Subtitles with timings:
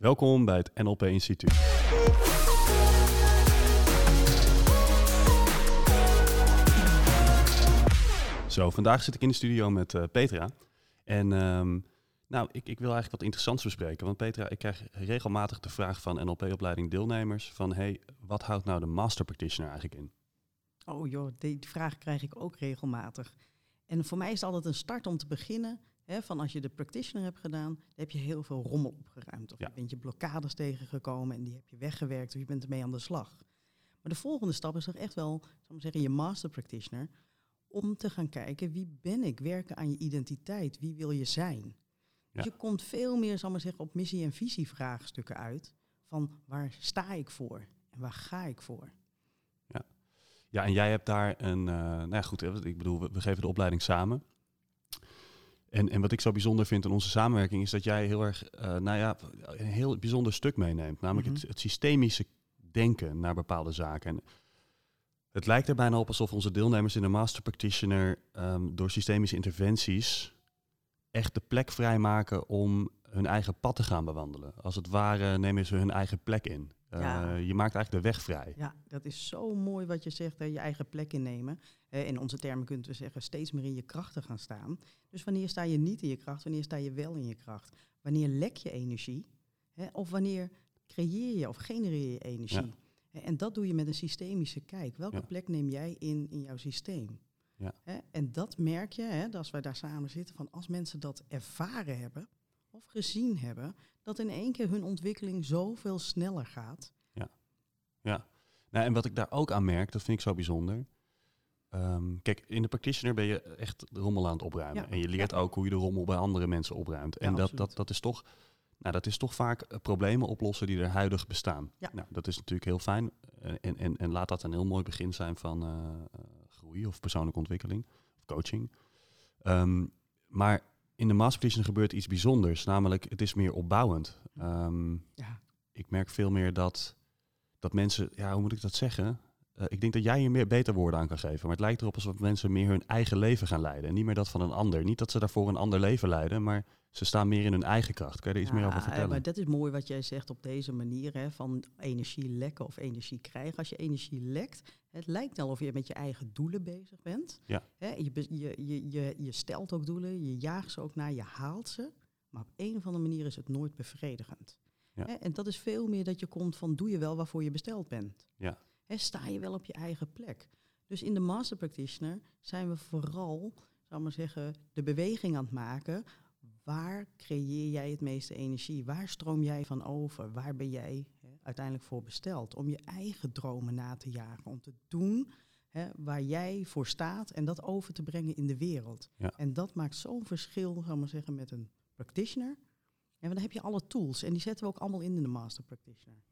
[0.00, 1.52] Welkom bij het NLP Instituut.
[8.48, 10.50] Zo, vandaag zit ik in de studio met uh, Petra.
[11.04, 11.84] En um,
[12.26, 14.06] nou, ik, ik, wil eigenlijk wat interessants bespreken.
[14.06, 17.74] Want Petra, ik krijg regelmatig de vraag van NLP-opleiding deelnemers van...
[17.74, 20.12] hey, wat houdt nou de master practitioner eigenlijk in?
[20.94, 23.34] Oh joh, die vraag krijg ik ook regelmatig.
[23.86, 25.80] En voor mij is het altijd een start om te beginnen
[26.18, 29.52] van als je de practitioner hebt gedaan, dan heb je heel veel rommel opgeruimd.
[29.52, 32.82] Of je bent je blokkades tegengekomen en die heb je weggewerkt of je bent ermee
[32.82, 33.34] aan de slag.
[34.02, 37.10] Maar de volgende stap is toch echt wel, zal ik zeggen, je master practitioner.
[37.66, 39.40] Om te gaan kijken, wie ben ik?
[39.40, 40.78] Werken aan je identiteit.
[40.78, 41.76] Wie wil je zijn?
[42.32, 45.74] Dus je komt veel meer, zal maar zeggen, op missie- en visievraagstukken uit.
[46.04, 48.92] Van waar sta ik voor en waar ga ik voor?
[49.66, 49.82] Ja,
[50.48, 53.48] ja en jij hebt daar een, uh, nou ja, goed, ik bedoel, we geven de
[53.48, 54.22] opleiding samen.
[55.70, 58.44] En, en wat ik zo bijzonder vind in onze samenwerking is dat jij heel erg,
[58.54, 61.00] uh, nou ja, een heel bijzonder stuk meeneemt.
[61.00, 61.46] Namelijk het, mhm.
[61.46, 64.10] het, systemische denken naar bepaalde zaken.
[64.10, 64.22] En
[65.30, 69.36] het lijkt er bijna op alsof onze deelnemers in de Master Practitioner um, door systemische
[69.36, 70.34] interventies
[71.10, 74.54] echt de plek vrijmaken om hun eigen pad te gaan bewandelen.
[74.56, 76.72] Als het ware nemen ze hun eigen plek in.
[76.94, 77.00] Uh,
[77.46, 78.52] je maakt eigenlijk de weg vrij.
[78.56, 81.60] Ja, dat is zo mooi wat je zegt, hè, je eigen plek innemen.
[81.90, 84.78] Uh, in onze termen kunnen we zeggen, steeds meer in je krachten gaan staan.
[85.08, 87.72] Dus wanneer sta je niet in je kracht, wanneer sta je wel in je kracht?
[88.00, 89.26] Wanneer lek je energie?
[89.72, 90.50] Hè, of wanneer
[90.86, 92.74] creëer je of genereer je energie?
[93.10, 94.96] En dat doe je met een systemische kijk.
[94.96, 97.20] Welke plek neem jij in in jouw systeem?
[97.56, 97.74] Ja.
[98.10, 101.98] En dat merk je, hè, als wij daar samen zitten, van als mensen dat ervaren
[101.98, 102.28] hebben
[102.70, 106.92] of gezien hebben, dat in één keer hun ontwikkeling zoveel sneller gaat.
[107.12, 107.30] Ja,
[108.00, 108.26] ja.
[108.70, 110.86] Nou, en wat ik daar ook aan merk, dat vind ik zo bijzonder.
[111.70, 114.90] Ehm, kijk, in de practitioner ben je echt de rommel aan het opruimen.
[114.90, 117.16] En je leert ook hoe je de rommel bij andere mensen opruimt.
[117.16, 118.24] En dat, dat, dat, is toch,
[118.78, 121.72] nou, dat is toch vaak eh, problemen oplossen die er huidig bestaan.
[121.92, 123.10] Nou, dat is natuurlijk heel fijn.
[123.40, 126.18] Eh, en, en, en laat dat een heel mooi begin zijn van uh,
[126.48, 128.72] groei of persoonlijke ontwikkeling of coaching.
[129.42, 129.86] Ehm,
[130.26, 130.62] maar
[130.94, 134.20] in de masterclass gebeurt iets bijzonders, namelijk het is meer opbouwend.
[134.40, 135.40] Um, ja.
[135.72, 136.96] Ik merk veel meer dat,
[137.58, 139.20] dat mensen, ja, hoe moet ik dat zeggen?
[139.60, 141.40] Uh, ik denk dat jij hier meer beter woorden aan kan geven.
[141.42, 143.88] Maar het lijkt erop alsof mensen meer hun eigen leven gaan leiden.
[143.88, 144.84] En niet meer dat van een ander.
[144.84, 147.94] Niet dat ze daarvoor een ander leven leiden, maar ze staan meer in hun eigen
[147.94, 148.20] kracht.
[148.20, 149.08] Kan je er iets meer over vertellen?
[149.08, 151.12] Maar dat is mooi wat jij zegt op deze manier.
[151.12, 153.58] Hè, van energie lekken of energie krijgen.
[153.58, 157.40] Als je energie lekt, het lijkt of je met je eigen doelen bezig bent.
[157.46, 157.62] Ja.
[157.76, 161.22] Hè, je, je, je, je, je stelt ook doelen, je jaagt ze ook naar, je
[161.22, 161.90] haalt ze.
[162.30, 164.58] Maar op een of andere manier is het nooit bevredigend.
[164.92, 165.06] Ja.
[165.06, 167.50] Hè, en dat is veel meer dat je komt van doe je wel waarvoor je
[167.50, 168.26] besteld bent.
[168.36, 168.58] Ja.
[168.98, 170.48] Sta je wel op je eigen plek.
[170.86, 175.52] Dus in de Master Practitioner zijn we vooral, zou maar zeggen, de beweging aan het
[175.52, 176.04] maken
[176.64, 178.84] waar creëer jij het meeste energie?
[178.84, 180.32] Waar stroom jij van over?
[180.32, 182.54] Waar ben jij hè, uiteindelijk voor besteld?
[182.54, 185.30] Om je eigen dromen na te jagen, om te doen
[185.68, 189.10] hè, waar jij voor staat en dat over te brengen in de wereld.
[189.36, 192.58] En dat maakt zo'n verschil, zou maar zeggen, met een practitioner.
[193.18, 195.28] En dan heb je alle tools en die zetten we ook allemaal in in de
[195.28, 196.22] master practitioner.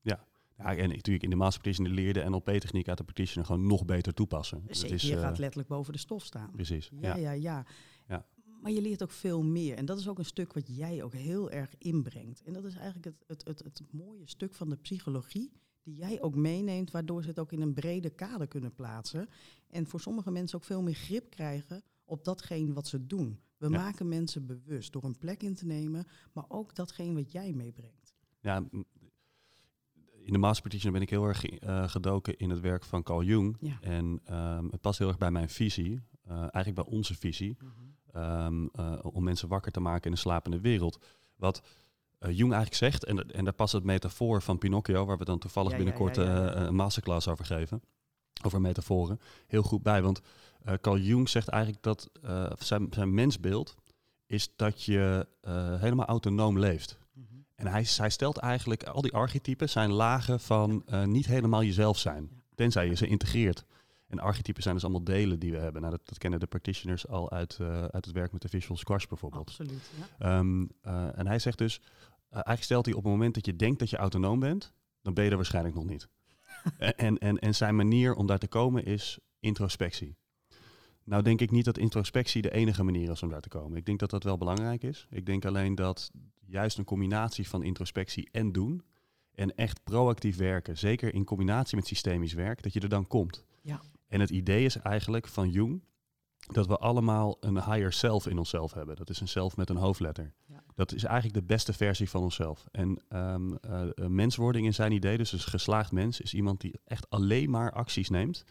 [0.00, 3.66] Ja, ja, en natuurlijk in de master practitioner leer de NLP-techniek uit de practitioner gewoon
[3.66, 4.62] nog beter toepassen.
[4.68, 6.50] Zeker, is, je gaat eh, letterlijk boven de stof staan.
[6.50, 6.90] Precies.
[7.00, 7.66] Ja, ja, ja.
[8.08, 8.26] ja.
[8.62, 9.76] Maar je leert ook veel meer.
[9.76, 12.42] En dat is ook een stuk wat jij ook heel erg inbrengt.
[12.42, 16.22] En dat is eigenlijk het, het, het, het mooie stuk van de psychologie die jij
[16.22, 19.28] ook meeneemt, waardoor ze het ook in een brede kader kunnen plaatsen.
[19.70, 23.40] En voor sommige mensen ook veel meer grip krijgen op datgene wat ze doen.
[23.56, 27.52] We maken mensen bewust door een plek in te nemen, maar ook datgene wat jij
[27.52, 28.14] meebrengt.
[28.40, 28.64] Ja,
[30.24, 33.56] in de Master ben ik heel erg uh, gedoken in het werk van Carl Jung.
[33.60, 33.78] Ja.
[33.80, 37.56] En um, het past heel erg bij mijn visie, uh, eigenlijk bij onze visie.
[38.12, 40.98] Ehm, eh, om mensen wakker te maken in een slapende wereld.
[41.36, 41.62] Wat
[42.18, 45.76] Jung eigenlijk zegt, en, en daar past het metafoor van Pinocchio, waar we dan toevallig
[45.76, 47.82] binnenkort eh, een masterclass over geven,
[48.44, 50.02] over metaforen, heel goed bij.
[50.02, 50.20] Want
[50.80, 52.10] Carl Jung zegt eigenlijk dat
[52.58, 53.74] zijn, zijn mensbeeld
[54.26, 55.26] is dat je
[55.78, 56.98] helemaal autonoom leeft.
[57.64, 62.30] En hij, hij stelt eigenlijk, al die archetypen zijn lagen van niet helemaal jezelf zijn,
[62.54, 63.64] tenzij je ze integreert.
[64.14, 65.80] En archetypen zijn dus allemaal delen die we hebben.
[65.80, 68.76] Nou, dat, dat kennen de practitioners al uit, uh, uit het werk met de visual
[68.76, 69.48] squash bijvoorbeeld.
[69.48, 70.38] Absoluut, ja.
[70.38, 71.80] Um, uh, en hij zegt dus,
[72.30, 74.72] eigenlijk stelt hij op het moment dat je denkt dat je autonoom bent,
[75.02, 76.08] dan ben je er waarschijnlijk nog niet.
[76.78, 80.16] en, en, en zijn manier om daar te komen is introspectie.
[81.04, 83.78] Nou denk ik niet dat introspectie de enige manier is om daar te komen.
[83.78, 85.06] Ik denk dat dat wel belangrijk is.
[85.10, 86.10] Ik denk alleen dat
[86.46, 88.82] juist een combinatie van introspectie en doen
[89.34, 93.44] en echt proactief werken, zeker in combinatie met systemisch werk, dat je er dan komt.
[93.62, 93.80] Ja.
[94.08, 95.82] En het idee is eigenlijk van Jung
[96.52, 98.96] dat we allemaal een higher self in onszelf hebben.
[98.96, 100.32] Dat is een zelf met een hoofdletter.
[100.46, 100.62] Ja.
[100.74, 102.66] Dat is eigenlijk de beste versie van onszelf.
[102.70, 107.10] En um, uh, menswording in zijn idee, dus een geslaagd mens, is iemand die echt
[107.10, 108.44] alleen maar acties neemt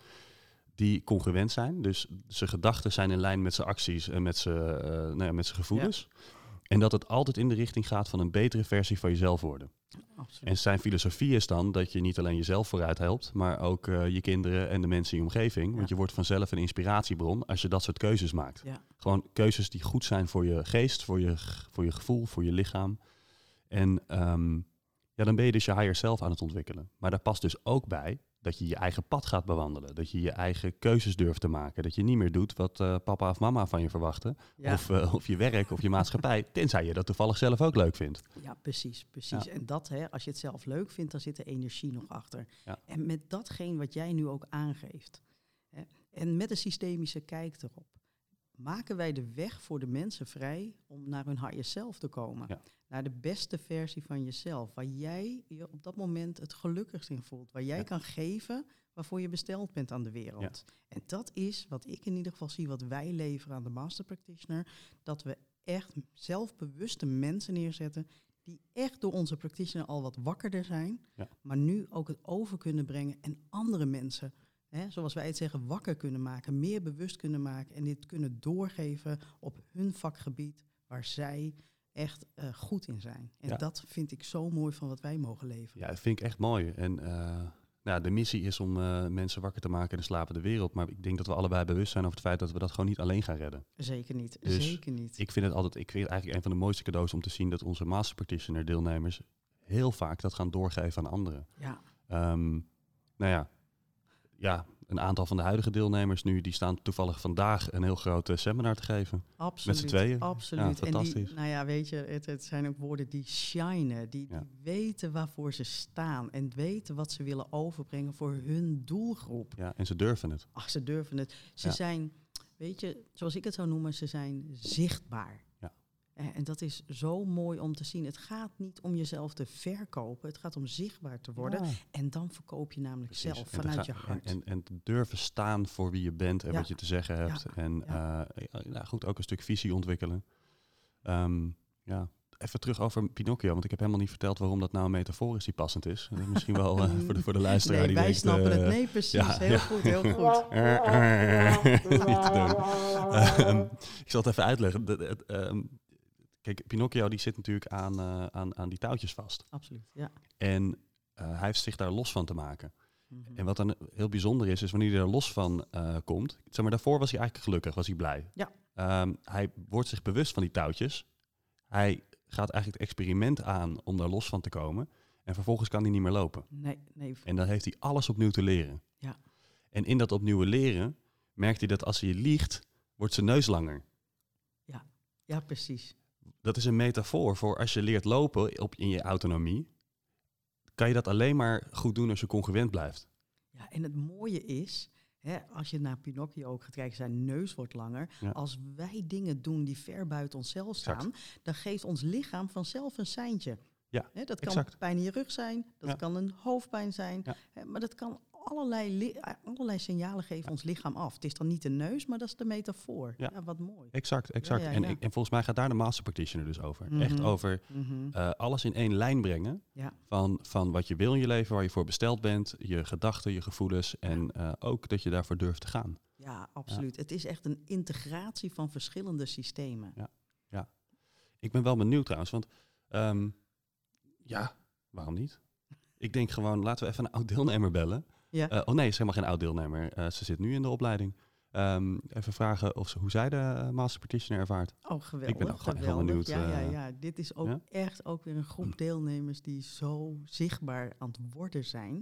[0.76, 1.82] die congruent zijn.
[1.82, 5.32] Dus zijn gedachten zijn in lijn met zijn acties en met zijn, uh, nou ja,
[5.32, 6.08] met zijn gevoelens.
[6.64, 9.72] En dat het altijd in de richting gaat van een betere versie van jezelf worden.
[10.16, 10.50] Absoluut.
[10.50, 14.10] En zijn filosofie is dan dat je niet alleen jezelf vooruit helpt, maar ook uh,
[14.10, 15.76] je kinderen en de mensen in je omgeving.
[15.76, 18.62] Want je wordt vanzelf een inspiratiebron als je dat soort keuzes maakt.
[18.66, 18.82] Ja.
[18.98, 21.34] Gewoon keuzes die goed zijn voor je geest, voor je,
[21.72, 23.00] voor je gevoel, voor je lichaam.
[23.68, 24.66] En um,
[25.24, 26.90] ja, dan ben je dus je higher self aan het ontwikkelen.
[26.98, 29.96] Maar daar past dus ook bij dat je je eigen pad gaat bewandelen.
[29.96, 31.84] Dat je je eigen keuzes durft te maken.
[31.84, 34.38] Dat je niet meer doet wat uh, papa of mama van je verwachten.
[34.58, 36.44] Of, uh, of je werk of je maatschappij.
[36.52, 38.22] Tenzij je dat toevallig zelf ook leuk vindt.
[38.42, 39.06] Ja, precies.
[39.12, 39.48] precies.
[39.48, 42.48] En dat, hè, als je het zelf leuk vindt, dan zit er energie nog achter.
[42.66, 42.80] Ja.
[42.86, 45.22] En met datgene wat jij nu ook aangeeft.
[45.70, 45.82] Hè,
[46.12, 47.88] en met een systemische kijk erop.
[48.56, 52.46] Maken wij de weg voor de mensen vrij om naar hun higher self te komen.
[52.48, 52.62] Ja
[52.94, 54.74] naar de beste versie van jezelf.
[54.74, 57.52] Waar jij je op dat moment het gelukkigst in voelt.
[57.52, 60.66] Waar jij kan geven waarvoor je besteld bent aan de wereld.
[60.88, 64.06] En dat is wat ik in ieder geval zie, wat wij leveren aan de Master
[64.06, 64.68] Practitioner.
[65.04, 68.08] Dat we echt zelfbewuste mensen neerzetten
[68.44, 71.00] die echt door onze practitioner al wat wakkerder zijn,
[71.42, 74.34] maar nu ook het over kunnen brengen en andere mensen,
[74.74, 78.38] hè, zoals wij het zeggen, wakker kunnen maken, meer bewust kunnen maken en dit kunnen
[78.40, 81.56] doorgeven op hun vakgebied waar zij
[81.92, 83.32] echt uh, goed in zijn.
[83.40, 85.82] En dat vind ik zo mooi van wat wij mogen leveren.
[85.82, 86.70] Ja, dat vind ik echt mooi.
[86.70, 87.42] En uh,
[87.84, 90.74] nou, de missie is om uh, mensen wakker te maken in de slapende wereld.
[90.74, 92.86] Maar ik denk dat we allebei bewust zijn over het feit dat we dat gewoon
[92.86, 93.66] niet alleen gaan redden.
[93.76, 95.20] Zeker niet, dus zeker niet.
[95.20, 97.30] Ik vind het altijd, ik vind het eigenlijk een van de mooiste cadeaus om te
[97.30, 99.22] zien dat onze Master Practitioner deelnemers
[99.60, 101.48] heel vaak dat gaan doorgeven aan anderen.
[101.60, 101.82] Ja.
[102.32, 102.70] Um,
[103.18, 103.50] nou ja,
[104.44, 108.30] ja, een aantal van de huidige deelnemers nu, die staan toevallig vandaag een heel groot
[108.30, 109.24] uh, seminar te geven.
[109.36, 109.82] Absoluut.
[109.82, 110.20] Met z'n tweeën.
[110.20, 110.80] Absoluut.
[110.80, 111.14] Ja, fantastisch.
[111.14, 114.38] En die, nou ja, weet je, het, het, zijn ook woorden die shinen, die, die,
[114.64, 119.54] weten waarvoor ze staan en weten wat ze willen overbrengen voor hun doelgroep.
[119.58, 120.48] Ja, en ze durven het.
[120.52, 121.36] Ach, ze durven het.
[121.54, 122.12] Ze zijn,
[122.58, 125.44] weet je, zoals ik het zou noemen, ze zijn zichtbaar.
[126.14, 128.06] Eh, en dat is zo mooi om te zien.
[128.06, 131.62] Het gaat niet om jezelf te verkopen, het gaat om zichtbaar te worden.
[131.92, 134.26] En dan verkoop je namelijk zelf vanuit je hart.
[134.26, 137.46] En, en, te durven staan voor wie je bent en wat je te zeggen hebt.
[137.56, 138.22] En uh,
[138.64, 140.24] nou goed, ook een stuk visie ontwikkelen.
[141.04, 144.86] Um, ja, even terug over Pinocchio, want ik heb helemaal niet verteld waarom dat nou
[144.86, 146.10] een metafoor is die passend is.
[146.28, 148.20] Misschien wel uh, voor, de, voor de luisteraar nee, die wij denkt...
[148.20, 148.68] snappen uh, het.
[148.68, 149.38] Nee, precies.
[149.38, 150.44] heel goed, heel goed.
[153.48, 153.70] um,
[154.04, 154.86] ik zal het even uitleggen.
[154.86, 155.80] De, de, um,
[156.44, 159.46] Kijk, Pinocchio die zit natuurlijk aan, uh, aan, aan die touwtjes vast.
[159.50, 160.12] Absoluut, ja.
[160.38, 160.76] En uh,
[161.16, 162.74] hij heeft zich daar los van te maken.
[163.08, 163.38] Mm -hmm.
[163.38, 166.40] En wat dan heel bijzonder is, is wanneer hij er los van uh, komt.
[166.46, 168.30] Zeg maar, daarvoor was hij eigenlijk gelukkig, was hij blij.
[168.34, 168.52] Ja.
[169.02, 171.08] Um, hij wordt zich bewust van die touwtjes.
[171.66, 174.90] Hij gaat eigenlijk het experiment aan om daar los van te komen.
[175.24, 176.46] En vervolgens kan hij niet meer lopen.
[176.50, 177.18] Nee, nee.
[177.24, 178.82] En dan heeft hij alles opnieuw te leren.
[178.98, 179.20] Ja.
[179.70, 180.98] En in dat opnieuw leren
[181.34, 183.84] merkt hij dat als hij liegt, wordt zijn neus langer.
[184.66, 184.86] Ja,
[185.26, 185.96] ja precies
[186.42, 189.68] dat is een metafoor voor als je leert lopen op, in je autonomie,
[190.76, 193.08] kan je dat alleen maar goed doen als je congruent blijft.
[193.50, 194.90] Ja, en het mooie is,
[195.20, 198.10] hè, als je naar Pinocchio ook gaat kijken, zijn neus wordt langer.
[198.34, 203.06] Als wij dingen doen die ver buiten onszelf staan, dan geeft ons lichaam vanzelf een
[203.06, 203.58] seintje.
[203.90, 207.66] Ja, hè, dat kan pijn in je rug zijn, dat kan een hoofdpijn zijn, hè,
[207.66, 211.14] maar dat kan allerlei, eh, allerlei signalen geven ons lichaam af.
[211.14, 213.14] Het is dan niet de neus, maar dat is de metafoor.
[213.18, 213.90] Ja, wat mooi.
[213.92, 214.64] Exact, exact.
[214.64, 216.86] en, en volgens mij gaat daar de master practitioner dus over.
[216.90, 217.02] Mhm.
[217.02, 218.10] Echt over mhm.
[218.12, 219.64] eh, alles in één lijn brengen.
[220.08, 223.32] Van, van wat je wil in je leven, waar je voor besteld bent, je gedachten,
[223.32, 224.00] je gevoelens.
[224.00, 225.98] En uh, ook dat je daarvoor durft te gaan.
[226.16, 226.96] Ja, absoluut.
[226.96, 229.92] Het is echt een integratie van verschillende systemen.
[229.96, 230.10] Ja,
[230.50, 230.70] ja.
[231.40, 232.48] Ik ben wel benieuwd trouwens, want
[232.90, 233.36] um,
[234.24, 234.56] ja,
[234.90, 235.40] waarom niet?
[235.98, 238.06] Ik denk gewoon, laten we even een oud deelnemer bellen.
[238.34, 238.52] Ja.
[238.52, 239.98] Uh, oh nee, ze is helemaal geen oud deelnemer.
[239.98, 241.16] Uh, ze zit nu in de opleiding.
[241.52, 244.74] Um, even vragen of ze, hoe zij de Master Practitioner ervaart.
[244.84, 245.30] Oh, geweldig.
[245.30, 246.28] Ik ben ook gewoon heel benieuwd.
[246.28, 246.92] Ja, ja, ja.
[247.00, 247.62] Dit is ook ja?
[247.70, 251.94] echt ook weer een groep deelnemers die zo zichtbaar aan het worden zijn.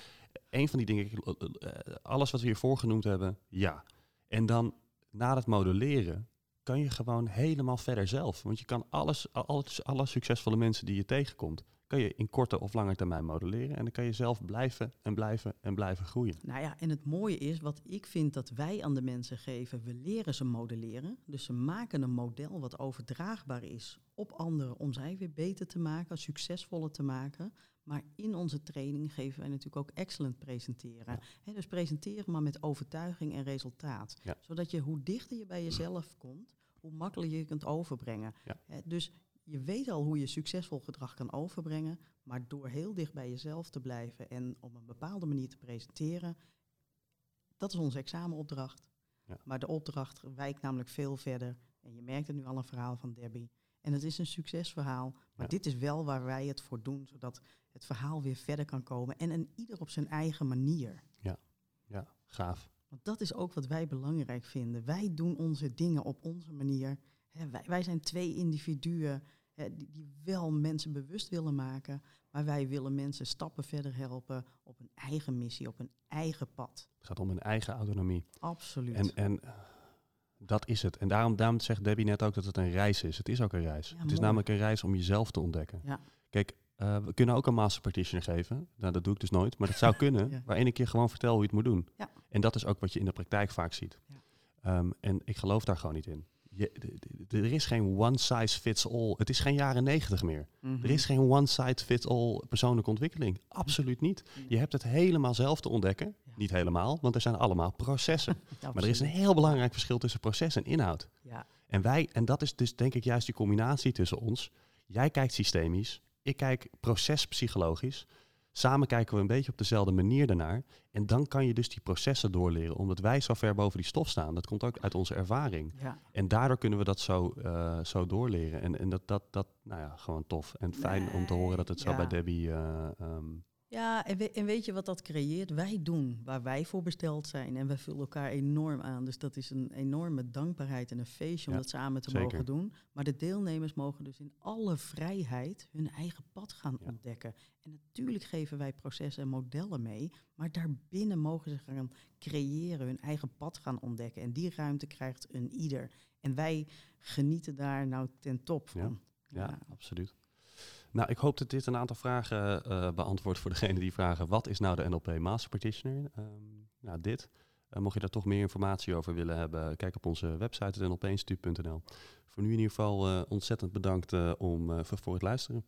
[0.50, 3.84] een van die dingen, eh, alles wat we hier voorgenoemd hebben, ja.
[4.28, 4.74] En dan
[5.10, 6.28] na het modelleren
[6.62, 8.42] kan je gewoon helemaal verder zelf.
[8.42, 12.60] Want je kan alles, alles, alle succesvolle mensen die je tegenkomt, kan je in korte
[12.60, 13.76] of lange termijn modelleren.
[13.76, 16.36] En dan kan je zelf blijven en blijven en blijven groeien.
[16.42, 19.82] Nou ja, en het mooie is, wat ik vind dat wij aan de mensen geven,
[19.82, 21.18] we leren ze modelleren.
[21.26, 25.78] Dus ze maken een model wat overdraagbaar is op anderen om zij weer beter te
[25.78, 27.52] maken, succesvoller te maken.
[27.82, 31.18] Maar in onze training geven wij natuurlijk ook excellent presenteren.
[31.44, 34.20] dus presenteren maar met overtuiging en resultaat.
[34.40, 36.48] Zodat je hoe dichter je bij jezelf komt,
[36.80, 38.34] hoe makkelijker je kunt overbrengen.
[38.84, 39.12] dus
[39.52, 43.70] je weet al hoe je succesvol gedrag kan overbrengen, maar door heel dicht bij jezelf
[43.70, 46.36] te blijven en op een bepaalde manier te presenteren,
[47.56, 48.82] dat is onze examenopdracht.
[49.24, 49.38] Ja.
[49.44, 51.58] Maar de opdracht wijkt namelijk veel verder.
[51.80, 53.50] En je merkt het nu al een verhaal van Debbie.
[53.80, 55.14] En het is een succesverhaal.
[55.34, 57.40] Maar dit is wel waar wij het voor doen, zodat
[57.72, 59.16] het verhaal weer verder kan komen.
[59.16, 61.02] En een ieder op zijn eigen manier.
[61.18, 61.38] Ja,
[61.84, 62.70] ja, gaaf.
[62.88, 64.84] Want dat is ook wat wij belangrijk vinden.
[64.84, 66.98] Wij doen onze dingen op onze manier.
[67.30, 69.22] wij, wij, zijn twee individuen
[69.54, 72.02] die, die, wel mensen bewust willen maken.
[72.30, 76.88] Maar wij willen mensen stappen verder helpen op een eigen missie, op een eigen pad.
[76.98, 78.24] Het gaat om een eigen autonomie.
[78.38, 78.96] Absoluut.
[78.96, 79.40] En, en
[80.38, 80.96] dat is het.
[80.96, 83.18] En daarom, daarom zegt Debbie net ook dat het een reis is.
[83.18, 83.94] Het is ook een reis.
[83.98, 85.80] het is namelijk een reis om jezelf te ontdekken.
[85.84, 86.00] Ja.
[86.30, 88.68] Kijk, uh, we kunnen ook een master practitioner geven.
[88.76, 89.58] Nou, dat doe ik dus nooit.
[89.58, 90.30] Maar dat zou kunnen.
[90.30, 90.42] ja.
[90.44, 91.88] Waar één keer gewoon vertel hoe je het moet doen.
[91.96, 92.10] Ja.
[92.28, 93.98] En dat is ook wat je in de praktijk vaak ziet.
[94.66, 96.26] Um, en ik geloof daar gewoon niet in.
[96.54, 96.72] Je,
[97.28, 99.14] er is geen one size fits all.
[99.16, 100.46] Het is geen jaren negentig meer.
[100.60, 100.84] Mhm.
[100.84, 103.40] Er is geen one size fits all persoonlijke ontwikkeling.
[103.48, 104.22] Absoluut niet.
[104.48, 106.14] Je hebt het helemaal zelf te ontdekken.
[106.36, 108.36] Niet helemaal, want er zijn allemaal processen.
[108.74, 111.08] maar er is een heel belangrijk verschil tussen proces en inhoud.
[111.20, 111.46] Ja.
[111.66, 114.50] En wij, en dat is dus denk ik juist die combinatie tussen ons.
[114.86, 118.06] Jij kijkt systemisch, ik kijk procespsychologisch.
[118.52, 120.62] Samen kijken we een beetje op dezelfde manier daarnaar.
[120.90, 124.08] En dan kan je dus die processen doorleren, omdat wij zo ver boven die stof
[124.08, 124.34] staan.
[124.34, 125.74] Dat komt ook uit onze ervaring.
[125.80, 125.98] Ja.
[126.12, 128.62] En daardoor kunnen we dat zo, uh, zo doorleren.
[128.62, 130.54] En, en dat, dat, dat, nou ja, gewoon tof.
[130.58, 134.44] En fijn om te horen dat het zo bij Debbie uh, um, ja, en, en,
[134.44, 135.50] weet je wat dat creëert?
[135.50, 139.04] Wij doen waar wij voor besteld zijn en wij vullen elkaar enorm aan.
[139.04, 142.72] Dus dat is een enorme dankbaarheid en een feestje om dat samen te mogen doen.
[142.92, 147.34] Maar de deelnemers mogen dus in alle vrijheid hun eigen pad gaan ontdekken.
[147.60, 153.00] En natuurlijk geven wij processen en modellen mee, maar daarbinnen mogen ze gaan creëren, hun
[153.00, 154.22] eigen pad gaan ontdekken.
[154.22, 155.90] En die ruimte krijgt een ieder.
[156.20, 156.66] En wij
[156.98, 159.00] genieten daar nou ten top van.
[159.28, 160.21] ja, ja absoluut.
[160.92, 164.48] Nou, ik hoop dat dit een aantal vragen uh, beantwoordt voor degene die vragen: wat
[164.48, 166.10] is nou de NLP Master Practitioner?
[166.18, 167.28] Um, nou, dit.
[167.70, 171.82] Uh, mocht je daar toch meer informatie over willen hebben, kijk op onze website nlpinstituut.nl.
[172.28, 175.64] Voor nu in ieder geval uh, ontzettend bedankt om, voor het luisteren.